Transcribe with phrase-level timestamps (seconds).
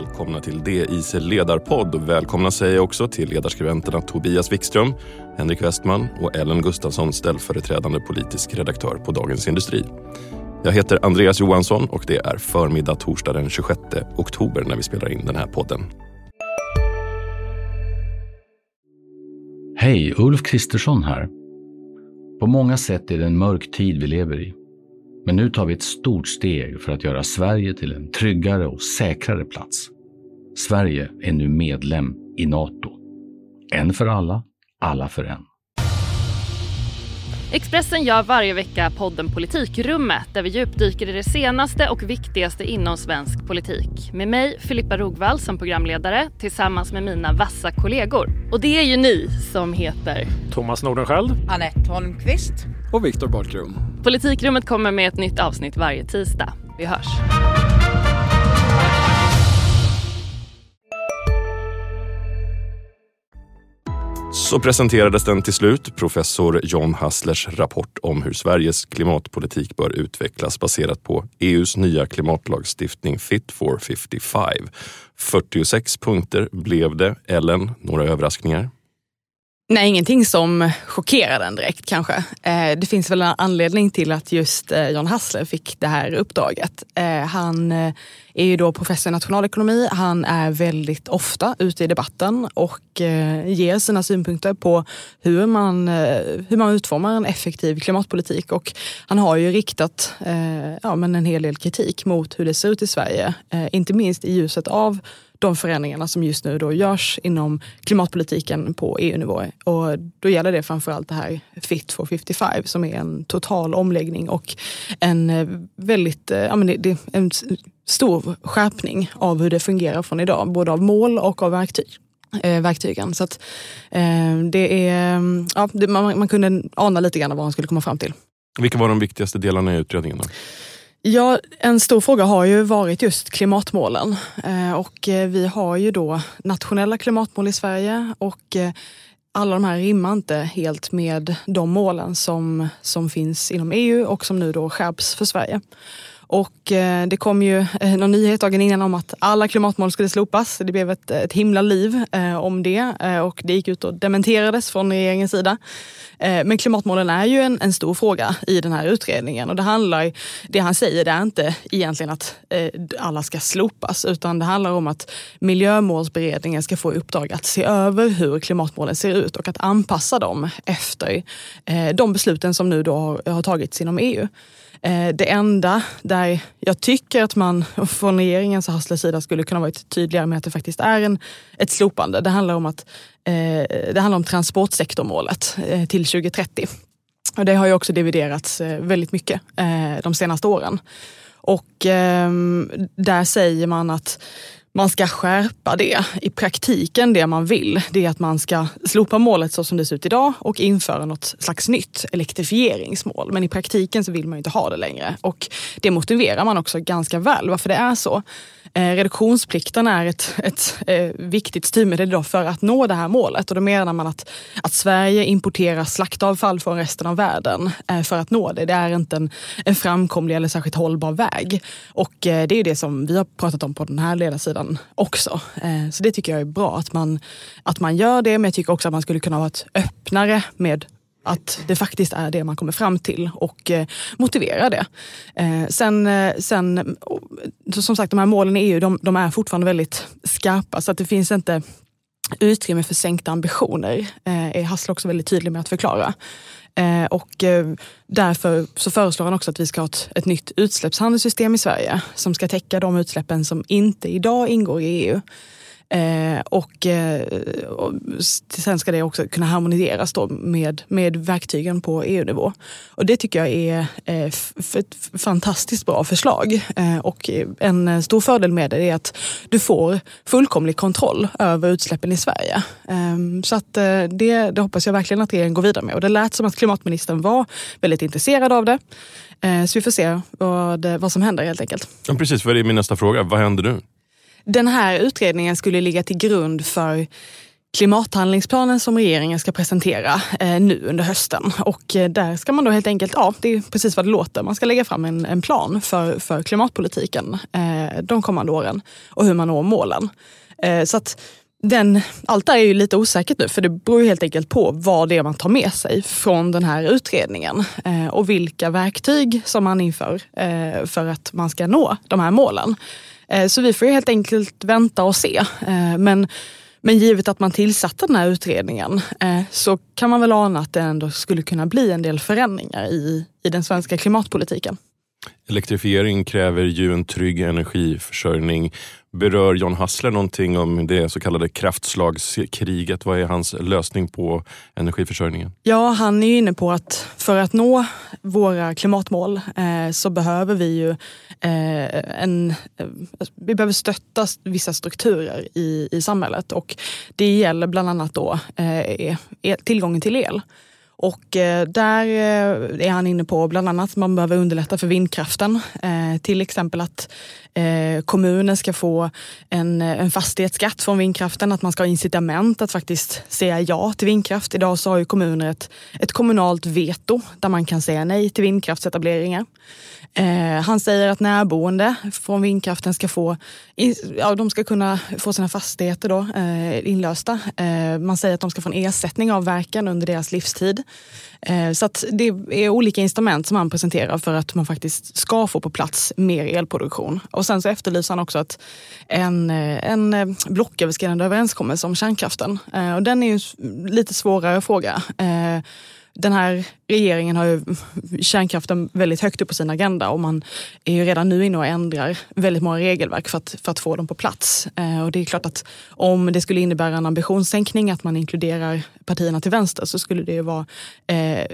[0.00, 1.94] välkomna till DIs ledarpodd.
[1.94, 4.94] Och välkomna säger jag också till ledarskribenterna Tobias Wikström,
[5.36, 9.84] Henrik Westman och Ellen Gustafsson, ställföreträdande politisk redaktör på Dagens Industri.
[10.64, 13.80] Jag heter Andreas Johansson och det är förmiddag torsdag den 26
[14.16, 15.80] oktober när vi spelar in den här podden.
[19.76, 21.28] Hej, Ulf Kristersson här.
[22.40, 24.59] På många sätt är det en mörk tid vi lever i.
[25.26, 28.82] Men nu tar vi ett stort steg för att göra Sverige till en tryggare och
[28.82, 29.88] säkrare plats.
[30.56, 32.90] Sverige är nu medlem i Nato.
[33.72, 34.42] En för alla,
[34.80, 35.44] alla för en.
[37.52, 42.96] Expressen gör varje vecka podden Politikrummet där vi djupdyker i det senaste och viktigaste inom
[42.96, 44.12] svensk politik.
[44.12, 48.30] Med mig, Filippa Rogvall, som programledare tillsammans med mina vassa kollegor.
[48.52, 53.74] Och det är ju ni som heter Thomas Nordenskjöld, Anette Holmqvist och Viktor Bartkron.
[54.02, 56.52] Politikrummet kommer med ett nytt avsnitt varje tisdag.
[56.78, 57.06] Vi hörs.
[64.32, 70.60] Så presenterades den till slut, professor John Hasslers rapport om hur Sveriges klimatpolitik bör utvecklas
[70.60, 74.68] baserat på EUs nya klimatlagstiftning Fit for 55.
[75.16, 77.14] 46 punkter blev det.
[77.26, 78.70] Ellen, några överraskningar?
[79.72, 82.24] Nej, ingenting som chockerar den direkt kanske.
[82.42, 86.14] Eh, det finns väl en anledning till att just eh, John Hassler fick det här
[86.14, 86.84] uppdraget.
[86.94, 87.72] Eh, han
[88.34, 89.88] är ju då professor i nationalekonomi.
[89.92, 93.00] Han är väldigt ofta ute i debatten och
[93.46, 94.84] ger sina synpunkter på
[95.20, 95.88] hur man,
[96.48, 98.52] hur man utformar en effektiv klimatpolitik.
[98.52, 98.72] Och
[99.06, 100.14] han har ju riktat
[100.82, 103.34] ja, men en hel del kritik mot hur det ser ut i Sverige.
[103.72, 104.98] Inte minst i ljuset av
[105.40, 109.44] de förändringarna som just nu då görs inom klimatpolitiken på EU-nivå.
[109.64, 114.28] Och då gäller det framförallt det här Fit for 55 som är en total omläggning
[114.28, 114.56] och
[115.00, 117.30] en eh, väldigt, eh, ja men det, det, en
[117.88, 121.98] stor skärpning av hur det fungerar från idag, både av mål och av verktyg
[122.42, 123.14] eh, verktygen.
[123.14, 123.42] Så att,
[123.90, 127.68] eh, det är, mm, ja, det, man, man kunde ana lite grann vad han skulle
[127.68, 128.12] komma fram till.
[128.58, 130.18] Vilka var de viktigaste delarna i utredningen?
[130.18, 130.24] Då?
[131.02, 134.16] Ja, en stor fråga har ju varit just klimatmålen.
[134.44, 138.72] Eh, och eh, vi har ju då nationella klimatmål i Sverige och eh,
[139.32, 144.26] alla de här rimmar inte helt med de målen som, som finns inom EU och
[144.26, 145.60] som nu då skärps för Sverige.
[146.32, 150.08] Och eh, det kom ju eh, någon nyhet dagen innan om att alla klimatmål skulle
[150.08, 150.58] slopas.
[150.58, 153.94] Det blev ett, ett himla liv eh, om det eh, och det gick ut och
[153.94, 155.56] dementerades från regeringens sida.
[156.18, 159.62] Eh, men klimatmålen är ju en, en, stor fråga i den här utredningen och det
[159.62, 160.12] handlar,
[160.48, 164.70] det han säger det är inte egentligen att eh, alla ska slopas utan det handlar
[164.70, 169.48] om att miljömålsberedningen ska få i uppdrag att se över hur klimatmålen ser ut och
[169.48, 171.22] att anpassa dem efter
[171.92, 174.28] de besluten som nu då har, har tagits inom EU.
[174.82, 179.60] Eh, det enda där jag tycker att man från regeringens och Hasslers sida skulle kunna
[179.60, 181.18] varit tydligare med att det faktiskt är en,
[181.58, 182.20] ett slopande.
[182.20, 182.86] Det handlar om, att,
[183.24, 183.32] eh,
[183.94, 186.66] det handlar om transportsektormålet eh, till 2030.
[187.36, 189.40] Och det har ju också dividerats väldigt mycket
[190.02, 190.80] de senaste åren.
[191.42, 194.22] Och ehm, där säger man att
[194.72, 196.04] man ska skärpa det.
[196.22, 199.86] I praktiken det man vill, det är att man ska slopa målet så som det
[199.86, 203.32] ser ut idag och införa något slags nytt elektrifieringsmål.
[203.32, 205.16] Men i praktiken så vill man inte ha det längre.
[205.20, 208.22] Och det motiverar man också ganska väl varför det är så.
[208.74, 213.50] Eh, reduktionsplikten är ett, ett eh, viktigt styrmedel idag för att nå det här målet.
[213.50, 214.30] Och då menar man att,
[214.62, 218.64] att Sverige importerar slaktavfall från resten av världen eh, för att nå det.
[218.64, 219.30] Det är inte en,
[219.64, 221.62] en framkomlig eller särskilt hållbar väg.
[221.88, 224.59] Och det är det som vi har pratat om på den här ledarsidan
[224.94, 225.40] också.
[225.62, 227.20] Eh, så det tycker jag är bra att man,
[227.62, 228.38] att man gör det.
[228.38, 230.84] Men jag tycker också att man skulle kunna vara öppnare med
[231.22, 233.86] att det faktiskt är det man kommer fram till och eh,
[234.18, 234.86] motivera det.
[235.34, 236.96] Eh, sen, eh, sen
[237.74, 240.98] som sagt, de här målen i EU de, de, är fortfarande väldigt skarpa så att
[240.98, 241.62] det finns inte
[242.40, 243.98] utrymme för sänkta ambitioner.
[244.24, 246.14] Eh, är Hassel också väldigt tydlig med att förklara.
[246.74, 247.66] Eh, och eh,
[248.06, 252.00] därför så föreslår han också att vi ska ha ett, ett nytt utsläppshandelssystem i Sverige
[252.14, 255.20] som ska täcka de utsläppen som inte idag ingår i EU.
[255.90, 257.22] Eh, och, eh,
[257.68, 257.92] och
[258.48, 262.52] sen ska det också kunna harmoniseras då med, med verktygen på EU-nivå.
[262.88, 264.24] Och det tycker jag är eh,
[264.74, 266.60] ett fantastiskt bra förslag.
[266.76, 269.16] Eh, och en stor fördel med det är att
[269.48, 272.62] du får fullkomlig kontroll över utsläppen i Sverige.
[272.88, 275.94] Ehm, så att eh, det, det hoppas jag verkligen att regeringen går vidare med.
[275.94, 277.44] Och det lät som att klimatministern var
[277.80, 278.78] väldigt intresserad av det.
[279.40, 281.88] Eh, så vi får se vad, vad som händer helt enkelt.
[282.06, 283.22] Ja, precis, för det är min nästa fråga.
[283.22, 283.80] Vad händer nu?
[284.44, 287.06] Den här utredningen skulle ligga till grund för
[287.76, 291.52] klimathandlingsplanen som regeringen ska presentera eh, nu under hösten.
[291.58, 294.42] Och eh, där ska man då helt enkelt, ja det är precis vad det låter,
[294.42, 299.24] man ska lägga fram en, en plan för, för klimatpolitiken eh, de kommande åren och
[299.24, 300.08] hur man når målen.
[300.62, 301.20] Eh, så att
[301.62, 305.08] den, allt det är ju lite osäkert nu för det beror helt enkelt på vad
[305.08, 309.64] det är man tar med sig från den här utredningen eh, och vilka verktyg som
[309.64, 312.76] man inför eh, för att man ska nå de här målen.
[313.30, 315.36] Eh, så vi får helt enkelt vänta och se.
[315.66, 316.28] Eh, men,
[316.80, 320.72] men givet att man tillsatte den här utredningen eh, så kan man väl ana att
[320.72, 324.76] det ändå skulle kunna bli en del förändringar i, i den svenska klimatpolitiken.
[325.48, 328.72] Elektrifiering kräver ju en trygg energiförsörjning.
[329.12, 333.06] Berör John Hassler någonting om det så kallade kraftslagskriget?
[333.06, 335.52] Vad är hans lösning på energiförsörjningen?
[335.62, 337.84] Ja, han är inne på att för att nå
[338.22, 340.90] våra klimatmål eh, så behöver vi ju
[341.40, 342.86] eh, en, eh,
[343.34, 346.76] vi behöver stötta vissa strukturer i, i samhället och
[347.16, 350.42] det gäller bland annat då eh, e, e, tillgången till el.
[351.02, 354.86] Och eh, där eh, är han inne på bland annat att man behöver underlätta för
[354.86, 355.60] vindkraften.
[355.82, 357.12] Eh, till exempel att
[357.54, 359.10] Eh, kommunen ska få
[359.50, 363.92] en, eh, en fastighetsskatt från vindkraften, att man ska ha incitament att faktiskt säga ja
[363.96, 364.54] till vindkraft.
[364.54, 365.70] Idag så har ju kommuner ett,
[366.00, 369.44] ett kommunalt veto där man kan säga nej till vindkraftsetableringar.
[370.14, 373.36] Eh, han säger att närboende från vindkraften ska få,
[374.16, 377.38] ja, de ska kunna få sina fastigheter då, eh, inlösta.
[377.56, 380.82] Eh, man säger att de ska få en ersättning av verken under deras livstid.
[381.42, 385.46] Eh, så att det är olika instrument som han presenterar för att man faktiskt ska
[385.46, 387.20] få på plats mer elproduktion.
[387.40, 388.62] Och sen så efterlyser han också att
[389.08, 392.58] en, eh, en eh, blocköverskridande överenskommelse om kärnkraften.
[392.72, 393.40] Eh, och den är ju
[393.88, 395.02] lite svårare fråga
[396.14, 397.60] den här regeringen har ju
[398.20, 400.44] kärnkraften väldigt högt upp på sin agenda och man
[400.84, 403.96] är ju redan nu inne och ändrar väldigt många regelverk för att, för att få
[403.96, 404.68] dem på plats.
[404.76, 408.82] Eh, och det är klart att om det skulle innebära en ambitionssänkning att man inkluderar
[409.04, 410.66] partierna till vänster så skulle det ju vara
[411.06, 411.46] eh,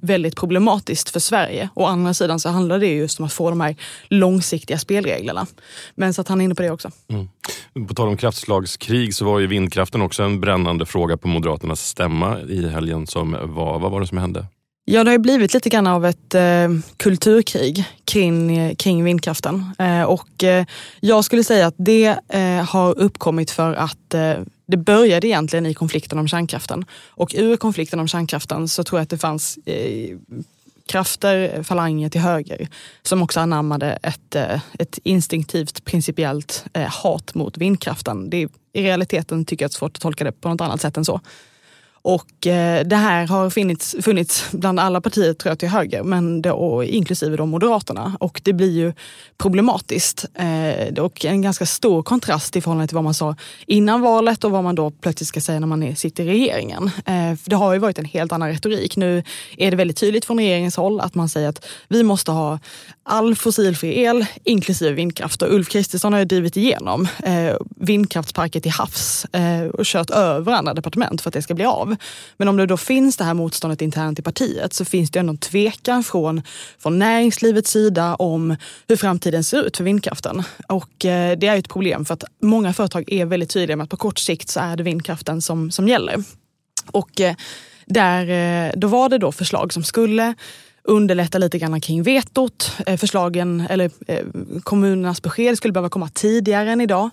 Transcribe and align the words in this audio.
väldigt 0.00 0.36
problematiskt 0.36 1.10
för 1.10 1.20
Sverige. 1.20 1.68
Å 1.74 1.84
andra 1.84 2.14
sidan 2.14 2.40
så 2.40 2.48
handlar 2.48 2.78
det 2.78 2.86
just 2.86 3.20
om 3.20 3.26
att 3.26 3.32
få 3.32 3.50
de 3.50 3.60
här 3.60 3.76
långsiktiga 4.08 4.78
spelreglerna. 4.78 5.46
Men 5.94 6.14
så 6.14 6.20
att 6.20 6.28
han 6.28 6.40
är 6.40 6.44
inne 6.44 6.54
på 6.54 6.62
det 6.62 6.70
också. 6.70 6.90
Mm. 7.08 7.88
På 7.88 7.94
tal 7.94 8.08
om 8.08 8.16
kraftslagskrig 8.16 9.14
så 9.14 9.24
var 9.24 9.38
ju 9.38 9.46
vindkraften 9.46 10.02
också 10.02 10.22
en 10.22 10.40
brännande 10.40 10.86
fråga 10.86 11.16
på 11.16 11.28
Moderaternas 11.28 11.86
stämma 11.86 12.40
i 12.40 12.68
helgen 12.68 13.06
som 13.06 13.30
var. 13.32 13.78
Vad 13.78 13.90
var 13.90 14.00
det 14.00 14.06
som 14.06 14.18
hände? 14.18 14.46
Ja, 14.92 15.04
det 15.04 15.10
har 15.10 15.18
blivit 15.18 15.54
lite 15.54 15.68
grann 15.68 15.86
av 15.86 16.06
ett 16.06 16.34
eh, 16.34 16.68
kulturkrig 16.96 17.84
kring, 18.04 18.56
eh, 18.56 18.74
kring 18.74 19.04
vindkraften. 19.04 19.64
Eh, 19.78 20.02
och 20.02 20.44
eh, 20.44 20.66
jag 21.00 21.24
skulle 21.24 21.44
säga 21.44 21.66
att 21.66 21.74
det 21.78 22.16
eh, 22.28 22.64
har 22.64 22.98
uppkommit 22.98 23.50
för 23.50 23.74
att 23.74 24.14
eh, 24.14 24.34
det 24.66 24.76
började 24.76 25.26
egentligen 25.26 25.66
i 25.66 25.74
konflikten 25.74 26.18
om 26.18 26.28
kärnkraften. 26.28 26.84
Och 27.08 27.34
ur 27.34 27.56
konflikten 27.56 28.00
om 28.00 28.08
kärnkraften 28.08 28.68
så 28.68 28.84
tror 28.84 28.98
jag 28.98 29.02
att 29.02 29.10
det 29.10 29.18
fanns 29.18 29.58
eh, 29.66 30.16
krafter, 30.88 31.52
eh, 31.56 31.62
falanger 31.62 32.08
till 32.08 32.20
höger 32.20 32.68
som 33.02 33.22
också 33.22 33.40
anammade 33.40 33.98
ett, 34.02 34.34
eh, 34.34 34.60
ett 34.78 34.98
instinktivt 35.04 35.84
principiellt 35.84 36.64
hat 37.02 37.34
mot 37.34 37.58
vindkraften. 37.58 38.30
Det, 38.30 38.48
I 38.72 38.82
realiteten 38.82 39.44
tycker 39.44 39.64
jag 39.64 39.66
att 39.66 39.72
det 39.72 39.76
är 39.76 39.78
svårt 39.78 39.96
att 39.96 40.02
tolka 40.02 40.24
det 40.24 40.32
på 40.32 40.48
något 40.48 40.60
annat 40.60 40.80
sätt 40.80 40.96
än 40.96 41.04
så. 41.04 41.20
Och 42.02 42.46
eh, 42.46 42.86
det 42.86 42.96
här 42.96 43.26
har 43.26 43.50
funnits, 43.50 43.96
funnits 44.02 44.44
bland 44.52 44.80
alla 44.80 45.00
partier 45.00 45.34
tror 45.34 45.50
jag 45.50 45.58
till 45.58 45.68
höger, 45.68 46.02
men 46.02 46.42
då, 46.42 46.52
och 46.52 46.84
inklusive 46.84 47.36
de 47.36 47.48
Moderaterna. 47.48 48.16
Och 48.20 48.40
det 48.44 48.52
blir 48.52 48.70
ju 48.70 48.92
problematiskt. 49.38 50.24
Eh, 50.34 51.04
och 51.04 51.24
en 51.24 51.42
ganska 51.42 51.66
stor 51.66 52.02
kontrast 52.02 52.56
i 52.56 52.60
förhållande 52.60 52.88
till 52.88 52.94
vad 52.94 53.04
man 53.04 53.14
sa 53.14 53.36
innan 53.66 54.00
valet 54.00 54.44
och 54.44 54.50
vad 54.50 54.64
man 54.64 54.74
då 54.74 54.90
plötsligt 54.90 55.28
ska 55.28 55.40
säga 55.40 55.60
när 55.60 55.66
man 55.66 55.82
är, 55.82 55.94
sitter 55.94 56.24
i 56.24 56.28
regeringen. 56.28 56.90
Eh, 56.96 57.36
för 57.36 57.50
det 57.50 57.56
har 57.56 57.72
ju 57.72 57.78
varit 57.78 57.98
en 57.98 58.04
helt 58.04 58.32
annan 58.32 58.48
retorik. 58.48 58.96
Nu 58.96 59.22
är 59.56 59.70
det 59.70 59.76
väldigt 59.76 59.96
tydligt 59.96 60.24
från 60.24 60.38
regeringens 60.38 60.76
håll 60.76 61.00
att 61.00 61.14
man 61.14 61.28
säger 61.28 61.48
att 61.48 61.66
vi 61.88 62.02
måste 62.02 62.30
ha 62.30 62.58
all 63.02 63.36
fossilfri 63.36 64.00
el, 64.00 64.26
inklusive 64.44 64.92
vindkraft. 64.92 65.42
Och 65.42 65.54
Ulf 65.54 65.68
Kristersson 65.68 66.12
har 66.12 66.20
ju 66.20 66.24
drivit 66.24 66.56
igenom 66.56 67.08
eh, 67.22 67.54
vindkraftsparker 67.76 68.60
till 68.60 68.72
havs 68.72 69.24
eh, 69.24 69.66
och 69.66 69.84
kört 69.84 70.10
över 70.10 70.52
andra 70.52 70.74
departement 70.74 71.20
för 71.20 71.30
att 71.30 71.34
det 71.34 71.42
ska 71.42 71.54
bli 71.54 71.64
av. 71.64 71.89
Men 72.36 72.48
om 72.48 72.56
det 72.56 72.66
då 72.66 72.76
finns 72.76 73.16
det 73.16 73.24
här 73.24 73.34
motståndet 73.34 73.82
internt 73.82 74.18
i 74.18 74.22
partiet 74.22 74.72
så 74.72 74.84
finns 74.84 75.10
det 75.10 75.18
ändå 75.18 75.30
en 75.30 75.38
tvekan 75.38 76.04
från, 76.04 76.42
från 76.78 76.98
näringslivets 76.98 77.70
sida 77.70 78.14
om 78.14 78.56
hur 78.88 78.96
framtiden 78.96 79.44
ser 79.44 79.62
ut 79.62 79.76
för 79.76 79.84
vindkraften. 79.84 80.42
Och 80.68 81.04
eh, 81.04 81.38
det 81.38 81.46
är 81.46 81.56
ett 81.56 81.68
problem 81.68 82.04
för 82.04 82.14
att 82.14 82.24
många 82.42 82.72
företag 82.72 83.04
är 83.12 83.24
väldigt 83.24 83.50
tydliga 83.50 83.76
med 83.76 83.84
att 83.84 83.90
på 83.90 83.96
kort 83.96 84.18
sikt 84.18 84.48
så 84.48 84.60
är 84.60 84.76
det 84.76 84.82
vindkraften 84.82 85.42
som, 85.42 85.70
som 85.70 85.88
gäller. 85.88 86.24
Och 86.86 87.20
eh, 87.20 87.34
där, 87.86 88.28
eh, 88.28 88.72
då 88.76 88.88
var 88.88 89.08
det 89.08 89.18
då 89.18 89.32
förslag 89.32 89.72
som 89.72 89.84
skulle 89.84 90.34
underlätta 90.84 91.38
lite 91.38 91.58
grann 91.58 91.80
kring 91.80 92.02
vetot. 92.02 92.72
Förslagen, 92.98 93.66
eller 93.70 93.90
kommunernas 94.60 95.22
besked 95.22 95.56
skulle 95.56 95.72
behöva 95.72 95.88
komma 95.88 96.08
tidigare 96.08 96.70
än 96.70 96.80
idag. 96.80 97.10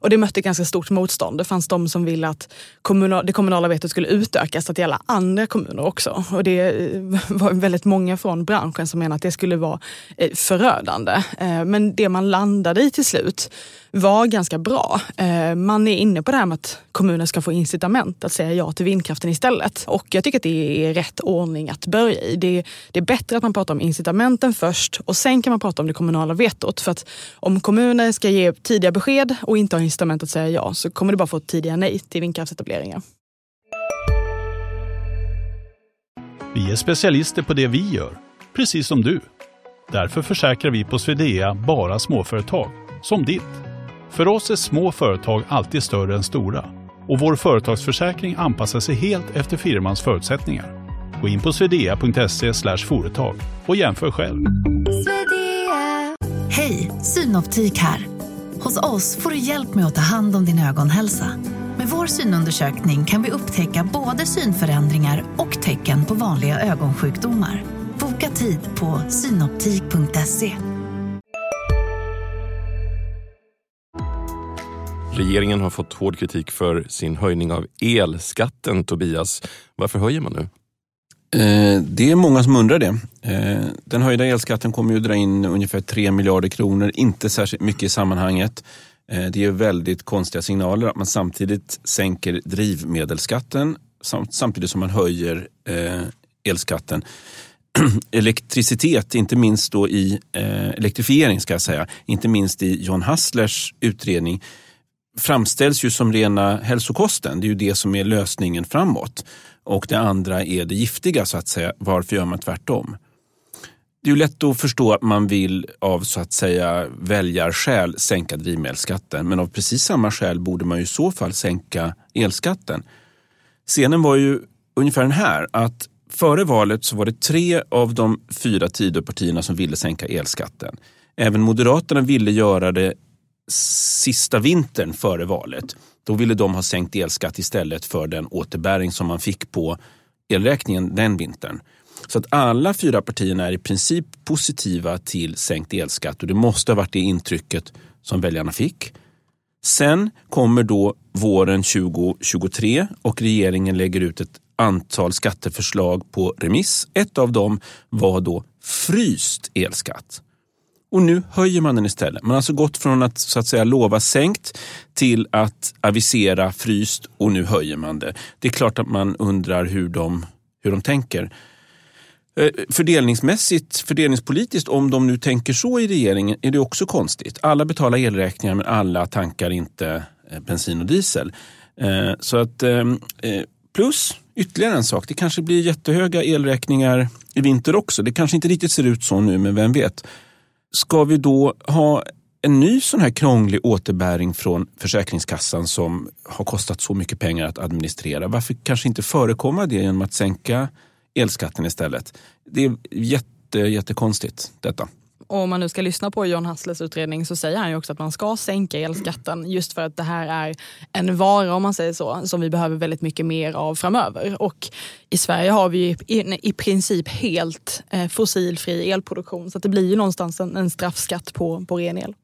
Och 0.00 0.10
det 0.10 0.16
mötte 0.16 0.40
ganska 0.40 0.64
stort 0.64 0.90
motstånd. 0.90 1.38
Det 1.38 1.44
fanns 1.44 1.68
de 1.68 1.88
som 1.88 2.04
ville 2.04 2.28
att 2.28 2.52
kommunal, 2.82 3.26
det 3.26 3.32
kommunala 3.32 3.68
vetot 3.68 3.90
skulle 3.90 4.08
utökas 4.08 4.70
att 4.70 4.78
gälla 4.78 5.02
andra 5.06 5.46
kommuner 5.46 5.84
också. 5.84 6.24
Och 6.32 6.44
det 6.44 6.60
eh, 6.60 7.00
var 7.28 7.52
väldigt 7.52 7.84
många 7.84 8.16
från 8.16 8.44
branschen 8.44 8.86
som 8.86 8.98
menade 8.98 9.14
att 9.14 9.22
det 9.22 9.32
skulle 9.32 9.56
vara 9.56 9.80
eh, 10.16 10.30
förödande. 10.34 11.12
Eh, 11.38 11.64
men 11.64 11.94
det 11.94 12.08
man 12.08 12.30
landade 12.30 12.82
i 12.82 12.90
till 12.90 13.04
slut 13.04 13.50
var 13.92 14.26
ganska 14.26 14.58
bra. 14.58 15.00
Man 15.56 15.88
är 15.88 15.96
inne 15.96 16.22
på 16.22 16.30
det 16.30 16.36
här 16.36 16.46
med 16.46 16.54
att 16.54 16.78
kommuner 16.92 17.26
ska 17.26 17.42
få 17.42 17.52
incitament 17.52 18.24
att 18.24 18.32
säga 18.32 18.52
ja 18.52 18.72
till 18.72 18.84
vindkraften 18.84 19.30
istället. 19.30 19.84
Och 19.86 20.06
jag 20.10 20.24
tycker 20.24 20.38
att 20.38 20.42
det 20.42 20.86
är 20.86 20.94
rätt 20.94 21.20
ordning 21.20 21.70
att 21.70 21.86
börja 21.86 22.20
i. 22.20 22.36
Det 22.36 22.58
är, 22.58 22.64
det 22.90 23.00
är 23.00 23.04
bättre 23.04 23.36
att 23.36 23.42
man 23.42 23.52
pratar 23.52 23.74
om 23.74 23.80
incitamenten 23.80 24.54
först 24.54 25.00
och 25.04 25.16
sen 25.16 25.42
kan 25.42 25.50
man 25.50 25.60
prata 25.60 25.82
om 25.82 25.88
det 25.88 25.94
kommunala 25.94 26.34
vetot. 26.34 26.80
För 26.80 26.90
att 26.90 27.08
om 27.34 27.60
kommuner 27.60 28.12
ska 28.12 28.28
ge 28.28 28.52
tidiga 28.52 28.92
besked 28.92 29.36
och 29.42 29.58
inte 29.58 29.76
ha 29.76 29.82
incitament 29.90 30.22
att 30.22 30.30
säga 30.30 30.48
ja 30.48 30.74
så 30.74 30.90
kommer 30.90 31.12
det 31.12 31.16
bara 31.16 31.26
få 31.26 31.40
tidiga 31.40 31.76
nej 31.76 31.98
till 31.98 32.20
vindkraftsetableringar. 32.20 33.02
Vi 36.54 36.70
är 36.70 36.76
specialister 36.76 37.42
på 37.42 37.54
det 37.54 37.66
vi 37.66 37.90
gör, 37.90 38.18
precis 38.56 38.86
som 38.86 39.02
du. 39.02 39.20
Därför 39.92 40.22
försäkrar 40.22 40.70
vi 40.70 40.84
på 40.84 40.98
Swedea 40.98 41.54
bara 41.54 41.98
småföretag, 41.98 42.70
som 43.02 43.24
ditt. 43.24 43.42
För 44.10 44.28
oss 44.28 44.50
är 44.50 44.56
små 44.56 44.92
företag 44.92 45.42
alltid 45.48 45.82
större 45.82 46.14
än 46.14 46.22
stora 46.22 46.64
och 47.08 47.18
vår 47.18 47.36
företagsförsäkring 47.36 48.34
anpassar 48.38 48.80
sig 48.80 48.94
helt 48.94 49.36
efter 49.36 49.56
firmans 49.56 50.00
förutsättningar. 50.00 50.80
Gå 51.22 51.28
in 51.28 51.40
på 51.40 51.52
swedea.se 51.52 52.52
företag 52.76 53.36
och 53.66 53.76
jämför 53.76 54.10
själv. 54.10 54.46
Hej, 56.50 56.90
Synoptik 57.02 57.78
här. 57.78 58.09
Hos 58.62 58.76
oss 58.76 59.16
får 59.16 59.30
du 59.30 59.36
hjälp 59.36 59.74
med 59.74 59.86
att 59.86 59.94
ta 59.94 60.00
hand 60.00 60.36
om 60.36 60.44
din 60.44 60.58
ögonhälsa. 60.58 61.26
Med 61.78 61.88
vår 61.88 62.06
synundersökning 62.06 63.04
kan 63.04 63.22
vi 63.22 63.30
upptäcka 63.30 63.88
både 63.92 64.26
synförändringar 64.26 65.24
och 65.36 65.62
tecken 65.62 66.04
på 66.04 66.14
vanliga 66.14 66.60
ögonsjukdomar. 66.60 67.64
Boka 67.98 68.30
tid 68.30 68.58
på 68.76 69.02
synoptik.se. 69.08 70.56
Regeringen 75.12 75.60
har 75.60 75.70
fått 75.70 75.92
hård 75.92 76.18
kritik 76.18 76.50
för 76.50 76.84
sin 76.88 77.16
höjning 77.16 77.52
av 77.52 77.66
elskatten. 77.80 78.84
Tobias, 78.84 79.42
varför 79.76 79.98
höjer 79.98 80.20
man 80.20 80.32
nu? 80.32 80.48
Eh, 81.36 81.82
det 81.82 82.10
är 82.10 82.14
många 82.14 82.42
som 82.42 82.56
undrar 82.56 82.78
det. 82.78 82.98
Eh, 83.22 83.64
den 83.84 84.02
höjda 84.02 84.26
elskatten 84.26 84.72
kommer 84.72 84.94
ju 84.94 85.00
dra 85.00 85.14
in 85.14 85.44
ungefär 85.44 85.80
3 85.80 86.10
miljarder 86.10 86.48
kronor, 86.48 86.90
inte 86.94 87.30
särskilt 87.30 87.62
mycket 87.62 87.82
i 87.82 87.88
sammanhanget. 87.88 88.64
Eh, 89.12 89.26
det 89.26 89.44
är 89.44 89.50
väldigt 89.50 90.02
konstiga 90.02 90.42
signaler 90.42 90.86
att 90.86 90.96
man 90.96 91.06
samtidigt 91.06 91.80
sänker 91.84 92.40
drivmedelsskatten 92.44 93.76
samtidigt 94.30 94.70
som 94.70 94.80
man 94.80 94.90
höjer 94.90 95.48
elskatten. 96.44 97.04
Elektricitet, 98.10 99.14
inte 99.14 99.36
minst 99.36 99.72
då 99.72 99.88
i 99.88 100.20
elektrifiering 100.32 101.40
ska 101.40 101.54
jag 101.54 101.60
säga, 101.60 101.86
inte 102.06 102.28
minst 102.28 102.62
i 102.62 102.82
John 102.82 103.02
Hasslers 103.02 103.74
utredning 103.80 104.42
framställs 105.18 105.84
ju 105.84 105.90
som 105.90 106.12
rena 106.12 106.56
hälsokosten. 106.56 107.40
Det 107.40 107.46
är 107.46 107.48
ju 107.48 107.54
det 107.54 107.74
som 107.74 107.94
är 107.94 108.04
lösningen 108.04 108.64
framåt. 108.64 109.24
Och 109.64 109.86
det 109.88 109.98
andra 109.98 110.44
är 110.44 110.64
det 110.64 110.74
giftiga 110.74 111.26
så 111.26 111.36
att 111.36 111.48
säga. 111.48 111.72
Varför 111.78 112.16
gör 112.16 112.24
man 112.24 112.38
tvärtom? 112.38 112.96
Det 114.02 114.10
är 114.10 114.14
ju 114.14 114.18
lätt 114.18 114.44
att 114.44 114.60
förstå 114.60 114.92
att 114.92 115.02
man 115.02 115.26
vill 115.26 115.66
av 115.78 116.00
så 116.00 116.20
att 116.20 116.32
säga 116.32 116.86
väljarskäl 117.00 117.98
sänka 117.98 118.36
drivmedelsskatten. 118.36 119.28
Men 119.28 119.40
av 119.40 119.46
precis 119.46 119.82
samma 119.84 120.10
skäl 120.10 120.40
borde 120.40 120.64
man 120.64 120.78
ju 120.78 120.84
i 120.84 120.86
så 120.86 121.12
fall 121.12 121.32
sänka 121.32 121.94
elskatten. 122.14 122.82
Scenen 123.66 124.02
var 124.02 124.16
ju 124.16 124.40
ungefär 124.76 125.02
den 125.02 125.10
här 125.10 125.46
att 125.52 125.88
före 126.10 126.44
valet 126.44 126.84
så 126.84 126.96
var 126.96 127.06
det 127.06 127.20
tre 127.20 127.62
av 127.70 127.94
de 127.94 128.20
fyra 128.42 128.68
Tidöpartierna 128.68 129.42
som 129.42 129.56
ville 129.56 129.76
sänka 129.76 130.06
elskatten. 130.06 130.76
Även 131.16 131.40
Moderaterna 131.40 132.00
ville 132.00 132.30
göra 132.30 132.72
det 132.72 132.94
sista 133.50 134.38
vintern 134.38 134.92
före 134.92 135.24
valet. 135.24 135.76
Då 136.04 136.14
ville 136.14 136.34
de 136.34 136.54
ha 136.54 136.62
sänkt 136.62 136.96
elskatt 136.96 137.38
istället 137.38 137.84
för 137.84 138.06
den 138.06 138.26
återbäring 138.26 138.92
som 138.92 139.06
man 139.06 139.20
fick 139.20 139.52
på 139.52 139.76
elräkningen 140.28 140.94
den 140.94 141.16
vintern. 141.16 141.60
Så 142.06 142.18
att 142.18 142.26
alla 142.28 142.74
fyra 142.74 143.02
partierna 143.02 143.46
är 143.46 143.52
i 143.52 143.58
princip 143.58 144.06
positiva 144.24 144.98
till 144.98 145.36
sänkt 145.36 145.74
elskatt 145.74 146.22
och 146.22 146.28
det 146.28 146.34
måste 146.34 146.72
ha 146.72 146.76
varit 146.76 146.92
det 146.92 146.98
intrycket 146.98 147.72
som 148.02 148.20
väljarna 148.20 148.52
fick. 148.52 148.92
Sen 149.64 150.10
kommer 150.28 150.62
då 150.62 150.94
våren 151.12 151.62
2023 151.62 152.86
och 153.02 153.22
regeringen 153.22 153.76
lägger 153.76 154.00
ut 154.00 154.20
ett 154.20 154.40
antal 154.56 155.12
skatteförslag 155.12 156.12
på 156.12 156.34
remiss. 156.38 156.88
Ett 156.94 157.18
av 157.18 157.32
dem 157.32 157.60
var 157.88 158.20
då 158.20 158.44
fryst 158.62 159.50
elskatt. 159.54 160.22
Och 160.90 161.02
nu 161.02 161.22
höjer 161.30 161.60
man 161.60 161.74
den 161.74 161.86
istället. 161.86 162.22
Man 162.22 162.30
har 162.30 162.36
alltså 162.36 162.52
gått 162.52 162.76
från 162.76 163.02
att 163.02 163.18
så 163.18 163.38
att 163.38 163.46
säga 163.46 163.64
lova 163.64 164.00
sänkt 164.00 164.58
till 164.94 165.28
att 165.32 165.74
avisera 165.80 166.52
fryst 166.52 167.08
och 167.16 167.32
nu 167.32 167.44
höjer 167.44 167.76
man 167.76 167.98
det. 167.98 168.14
Det 168.38 168.48
är 168.48 168.52
klart 168.52 168.78
att 168.78 168.86
man 168.86 169.16
undrar 169.16 169.64
hur 169.64 169.88
de, 169.88 170.26
hur 170.62 170.70
de 170.70 170.82
tänker. 170.82 171.30
Eh, 172.40 172.48
fördelningsmässigt, 172.70 173.78
fördelningspolitiskt, 173.80 174.68
om 174.68 174.90
de 174.90 175.06
nu 175.06 175.18
tänker 175.18 175.52
så 175.52 175.80
i 175.80 175.88
regeringen, 175.88 176.36
är 176.42 176.50
det 176.50 176.58
också 176.58 176.86
konstigt. 176.86 177.38
Alla 177.42 177.64
betalar 177.64 177.98
elräkningar 177.98 178.54
men 178.54 178.66
alla 178.66 179.06
tankar 179.06 179.50
inte 179.50 180.02
eh, 180.30 180.40
bensin 180.40 180.80
och 180.80 180.86
diesel. 180.86 181.32
Eh, 181.80 182.12
så 182.20 182.36
att 182.36 182.62
Plus 183.72 184.14
ytterligare 184.36 184.74
en 184.74 184.84
sak, 184.84 185.08
det 185.08 185.14
kanske 185.14 185.42
blir 185.42 185.60
jättehöga 185.60 186.22
elräkningar 186.22 187.08
i 187.34 187.40
vinter 187.40 187.76
också. 187.76 188.02
Det 188.02 188.12
kanske 188.12 188.36
inte 188.36 188.48
riktigt 188.48 188.72
ser 188.72 188.86
ut 188.86 189.04
så 189.04 189.20
nu, 189.20 189.38
men 189.38 189.54
vem 189.54 189.72
vet. 189.72 190.04
Ska 190.72 191.04
vi 191.04 191.16
då 191.16 191.54
ha 191.66 192.04
en 192.42 192.60
ny 192.60 192.80
sån 192.80 193.00
här 193.00 193.10
krånglig 193.10 193.60
återbäring 193.62 194.34
från 194.34 194.66
Försäkringskassan 194.76 195.66
som 195.66 196.08
har 196.22 196.44
kostat 196.44 196.80
så 196.80 196.94
mycket 196.94 197.18
pengar 197.18 197.46
att 197.46 197.58
administrera? 197.58 198.28
Varför 198.28 198.56
kanske 198.62 198.88
inte 198.88 199.02
förekomma 199.02 199.66
det 199.66 199.74
genom 199.74 200.02
att 200.02 200.12
sänka 200.12 200.68
elskatten 201.14 201.66
istället? 201.66 202.18
Det 202.50 202.64
är 202.64 202.76
jätte, 202.90 203.58
jättekonstigt 203.58 204.52
detta. 204.60 204.88
Och 205.30 205.38
om 205.38 205.50
man 205.50 205.60
nu 205.60 205.68
ska 205.68 205.82
lyssna 205.82 206.10
på 206.10 206.26
John 206.26 206.46
Hasslers 206.46 206.80
utredning 206.80 207.26
så 207.26 207.36
säger 207.36 207.58
han 207.58 207.70
ju 207.70 207.76
också 207.76 207.92
att 207.92 207.98
man 207.98 208.12
ska 208.12 208.36
sänka 208.36 208.78
elskatten 208.78 209.50
just 209.50 209.72
för 209.72 209.82
att 209.82 209.96
det 209.96 210.02
här 210.02 210.48
är 210.48 210.56
en 210.92 211.16
vara, 211.16 211.54
om 211.54 211.62
man 211.62 211.74
säger 211.74 211.92
så, 211.92 212.26
som 212.26 212.40
vi 212.40 212.50
behöver 212.50 212.76
väldigt 212.76 213.00
mycket 213.00 213.26
mer 213.26 213.52
av 213.52 213.74
framöver. 213.74 214.42
Och 214.42 214.68
i 215.10 215.18
Sverige 215.18 215.50
har 215.50 215.68
vi 215.68 215.96
i, 216.06 216.48
i 216.48 216.52
princip 216.52 217.08
helt 217.08 217.82
eh, 217.90 218.08
fossilfri 218.08 218.90
elproduktion 218.90 219.50
så 219.50 219.58
det 219.58 219.68
blir 219.68 219.90
ju 219.90 219.96
någonstans 219.96 220.40
en, 220.40 220.56
en 220.56 220.70
straffskatt 220.70 221.34
på, 221.34 221.64
på 221.68 221.78
ren 221.78 221.98
el. 221.98 222.14